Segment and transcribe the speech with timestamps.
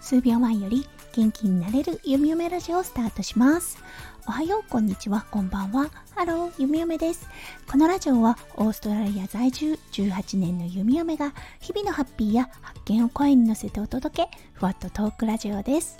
[0.00, 3.78] 数秒前より元気になれるゆみよめラジオをスタートします。
[4.26, 5.24] おはようこんにちは。
[5.30, 5.90] こんばんは。
[6.14, 7.26] ハローゆみよめです。
[7.70, 15.96] このラジオはオーストラリア在住18年のゆみよめが日々のハッピーや発見を声に乗せてお届けふわっとトークラジオです。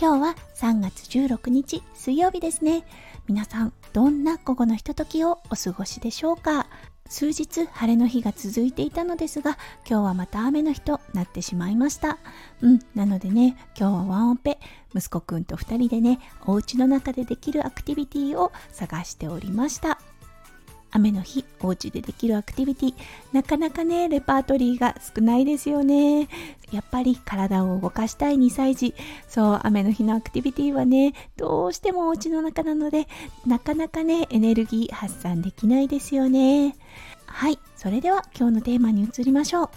[0.00, 2.84] 今日は3月16日水曜日ですね。
[3.26, 6.68] 皆さんどんな午後のひとときをお過ごしでしょうか？
[7.08, 12.18] 数日晴れの日が続いていたのですが今日はまた雨の日となってしまいました。
[12.60, 14.58] うんなのでね今日はワンオペ
[14.94, 19.98] 息子くんと2人でねお家の中でできるアクティビティを探しておりました。
[20.90, 22.94] 雨の日お家でできるアクティビティ。
[23.32, 26.28] なかなかねレパートリーが少ないですよね。
[26.72, 28.94] やっぱり体を動かしたい2歳児。
[29.28, 33.06] そう雨の日のアクティビティはねどうしてもお家の中なので
[33.46, 36.76] なかなかねエネルギー発散できないですよね。
[37.26, 39.70] はいそれでは今日のテーマに移りましょう。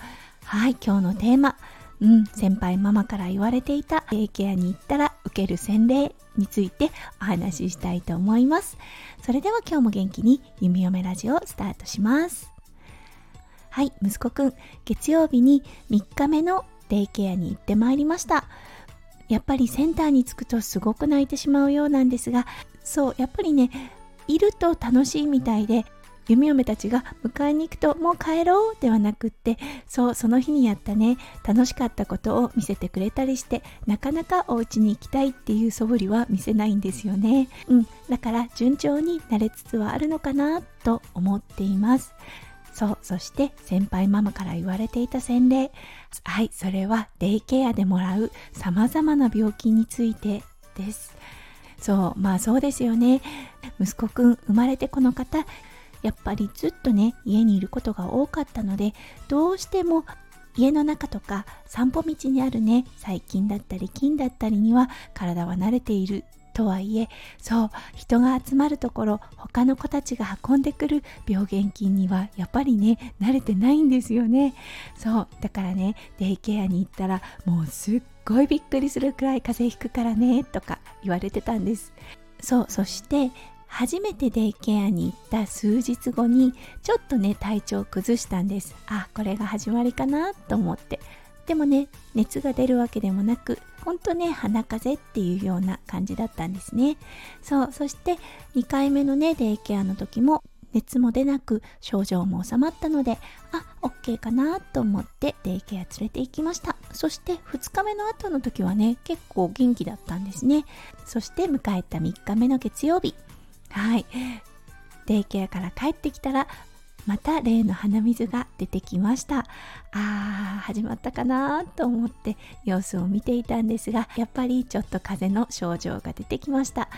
[0.45, 1.57] はい今日のテーマ。
[2.01, 8.77] うん、先輩ママから言われていたデイケアに行ったら受ける洗礼についてお話ししたいと思います。
[9.23, 12.51] それでは今日も元気に弓嫁ラジオをスタートします。
[13.69, 18.43] はい、息子くん、月曜日に3日目のデイケアに行ってまいりました。
[19.29, 22.45] やっぱりセンターに着くとすごく泣いてしまうようなんですが、
[22.83, 23.69] そう、やっぱりね、
[24.27, 25.85] いると楽しいみたいで、
[26.27, 37.49] 弓嫁たちが迎えに行くともう帰ろうではなくってそうその日にやったね楽しかったことを見せてくれたりしてなかなかお家に行きたいっていう素振りは見せないんですよね。
[37.67, 42.13] うんだから順調に慣れつつはあるのかなと思っています。
[42.73, 45.71] そうそして先輩ママから言われていた洗礼
[46.23, 50.43] はいそれはデイケアでもらうさまざまな病気について
[50.77, 51.15] です。
[51.79, 53.21] そうまあそうですよね。
[53.79, 55.45] 息子くん生まれてこの方
[56.01, 58.93] やっぱりずっとね家にいることが多かったので
[59.27, 60.05] どうしても
[60.57, 67.07] 家の中とか散歩道にあるね細菌だったり菌だったりには体は慣れているとはいえ
[67.37, 74.53] そう人が集まるところ他の子たちが運んでくる病原菌にはやっぱりね慣れてないんですよね。
[74.95, 81.93] そうだからねデイケアに行ったらもうすっごいびっくりするくらい風邪ひくからねとか言われてたんです。
[82.41, 83.31] そうそして
[83.71, 88.75] 初めてデイケアに行った数日後にちょっとね体調を崩したんです。
[88.87, 90.99] あこれが始まりかなと思って。
[91.47, 96.97] でもね熱が出るわけでもなくほんとね鼻風邪っていうような感じだったんですね。
[97.41, 98.17] そうそして
[98.55, 100.43] 2回目のねデイケアの時も
[100.73, 103.17] 熱も出なく症状も収まったので
[103.51, 106.75] あ OK かなと思ってデイケア連れて行きました。
[106.91, 110.65] そして2日目の後の時はね結構元気だったんですね。
[111.05, 113.15] そして迎えた3日目の月曜日。
[113.71, 114.05] はい。
[115.05, 116.47] デイケアから帰ってきたら
[117.07, 119.45] また例の鼻水が出てきました。
[119.91, 126.89] あー始まったかなと思って様子を見ていたんですがやっぱりちょっと風邪の症状が出てきました。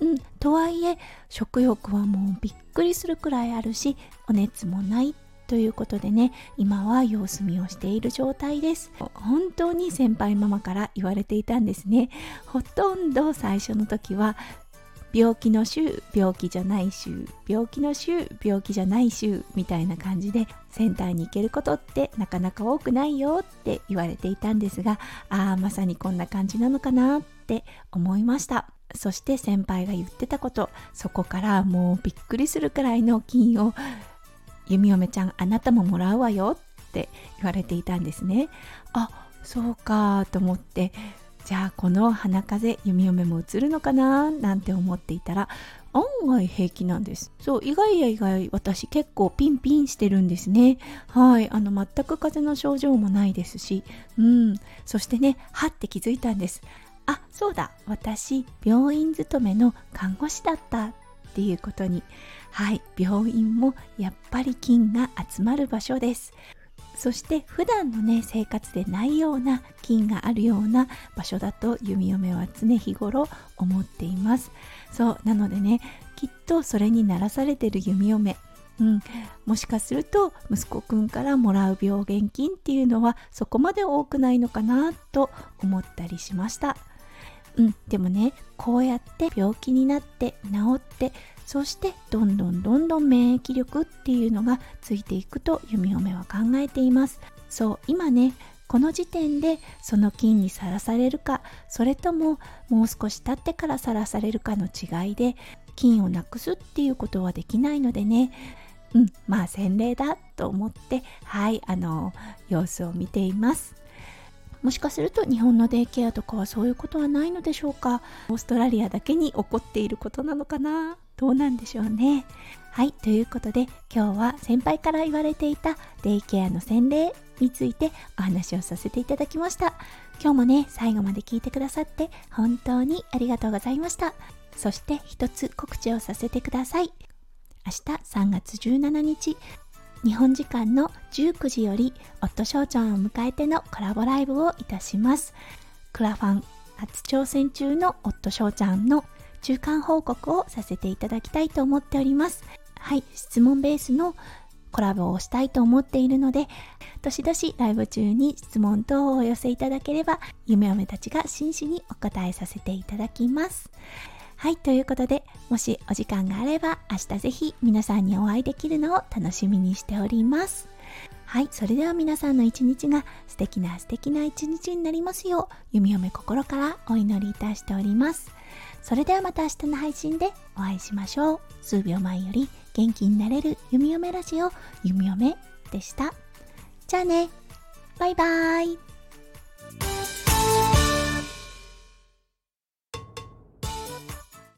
[0.00, 0.96] うんとはいえ
[1.28, 3.96] 食欲はもうびっくりするくらいあるし
[4.28, 5.14] お熱もない
[5.46, 8.90] ということでね今は様子見をしている状態です。
[9.12, 12.08] 本当に先輩ママから言われていたんですね。
[12.46, 14.36] ほとんど最初の時は
[15.12, 28.70] 病気の週病気じゃない週病気の週病気じゃない週みたいな感じでセンターに行けることってなかなか多くないよって言われていたんですがああまさにこんな感じなのかなって思いました。
[28.92, 33.72] そして先輩が言ってたことそこからもうびっくりするくらいの金を
[34.66, 38.48] 弓嫁ちゃんあなたももらうわよって言われていたんですね。
[38.92, 39.08] あ
[39.42, 40.92] そうかと思って
[41.50, 44.30] じゃあこの鼻風弓嫁も映るのかな？
[44.30, 45.48] なんて思っていたら
[45.92, 47.32] 案外平気なんです。
[47.40, 50.78] そう意外や意外私結構ピンピンしてるんですね。
[51.08, 53.82] はいあの全く風邪の症状もないですし。
[54.16, 54.60] うん。
[54.86, 56.62] そしてねはって気づいたんです。
[57.06, 57.72] あそうだ。
[57.86, 60.92] 私病院勤めの看護師だったっ
[61.34, 62.04] ていうことに。
[62.52, 66.32] はい病院もやっぱり菌が集まる場所です。
[67.00, 70.86] そして普段のね生活でないような菌があるような
[71.16, 73.26] 場所だと弓嫁は常日頃
[73.56, 74.52] 思っています。
[74.92, 75.80] そうなのでね
[76.14, 78.36] きっとそれにならされてる弓嫁
[78.80, 79.02] うん、
[79.44, 85.28] もしかすると息子くんからもらう病原菌っていうのはそこまで多くないのかなと
[85.62, 86.76] 思ったりしました。
[87.56, 91.12] うん、でもねこうやって病気になって治って
[91.50, 97.18] そしてどんどんどんどん免疫力っていうのがついていくと弓嫁は考えています。
[97.48, 98.34] そう今ね
[98.68, 102.38] この時点でその菌にさらされるかそれとも
[102.68, 105.34] もう少し経ってからさらされるかの違いで
[105.74, 108.30] 菌をなくすっていうことはできないのでね。
[108.94, 112.12] うんまあ洗礼だと思ってはいあの
[112.48, 113.74] 様子を見ています。
[114.62, 118.02] もしかすると日本のデイケアとかはそういうことはないのでしょうか？
[118.28, 120.96] オーストラリアだけに起こっていることなのかな？
[121.20, 122.24] どうなんでしょうね。
[122.70, 129.74] はいということで今日は先輩から言われていたデイケアの洗礼についてお話をさせていただきました。
[130.18, 134.14] 今日もね最後まで聞いてくださって本当にありがとうございました。
[134.56, 136.90] そして一つ告知をさせてください。
[137.66, 139.36] 明日3月17日
[140.02, 145.34] 日本時間の19時より夫翔ちゃんを迎えてのコラボライブをいたします。
[145.92, 146.44] クラファン
[146.76, 149.04] 初挑戦中の夫翔ちゃんの
[149.42, 152.44] 中間報告をさせていただきたいと思っております
[152.78, 154.14] はい質問ベースの
[154.72, 156.46] コラボをしたいと思っているので
[157.02, 163.70] どしどしライブ中に質問等をお寄せいただければ夢嫁たちが真摯にお答えさせていただきます
[164.40, 170.66] はい、ということで、もしお時間があれば、明日ぜひ皆さんにお会いできるのを楽しみにしております。
[171.26, 178.34] はい、それでは皆さんの一日が素敵な素敵な一日になりますよう、弓嫁心からお祈りいたしております。
[178.82, 181.40] それではまた明日の配信でお会いしましょう。
[181.60, 184.50] 数秒前より元気になれる弓嫁ラジオ、
[184.82, 185.36] 弓嫁
[185.70, 186.12] でした。
[186.86, 187.28] じゃあね、
[187.98, 188.89] バイバーイ。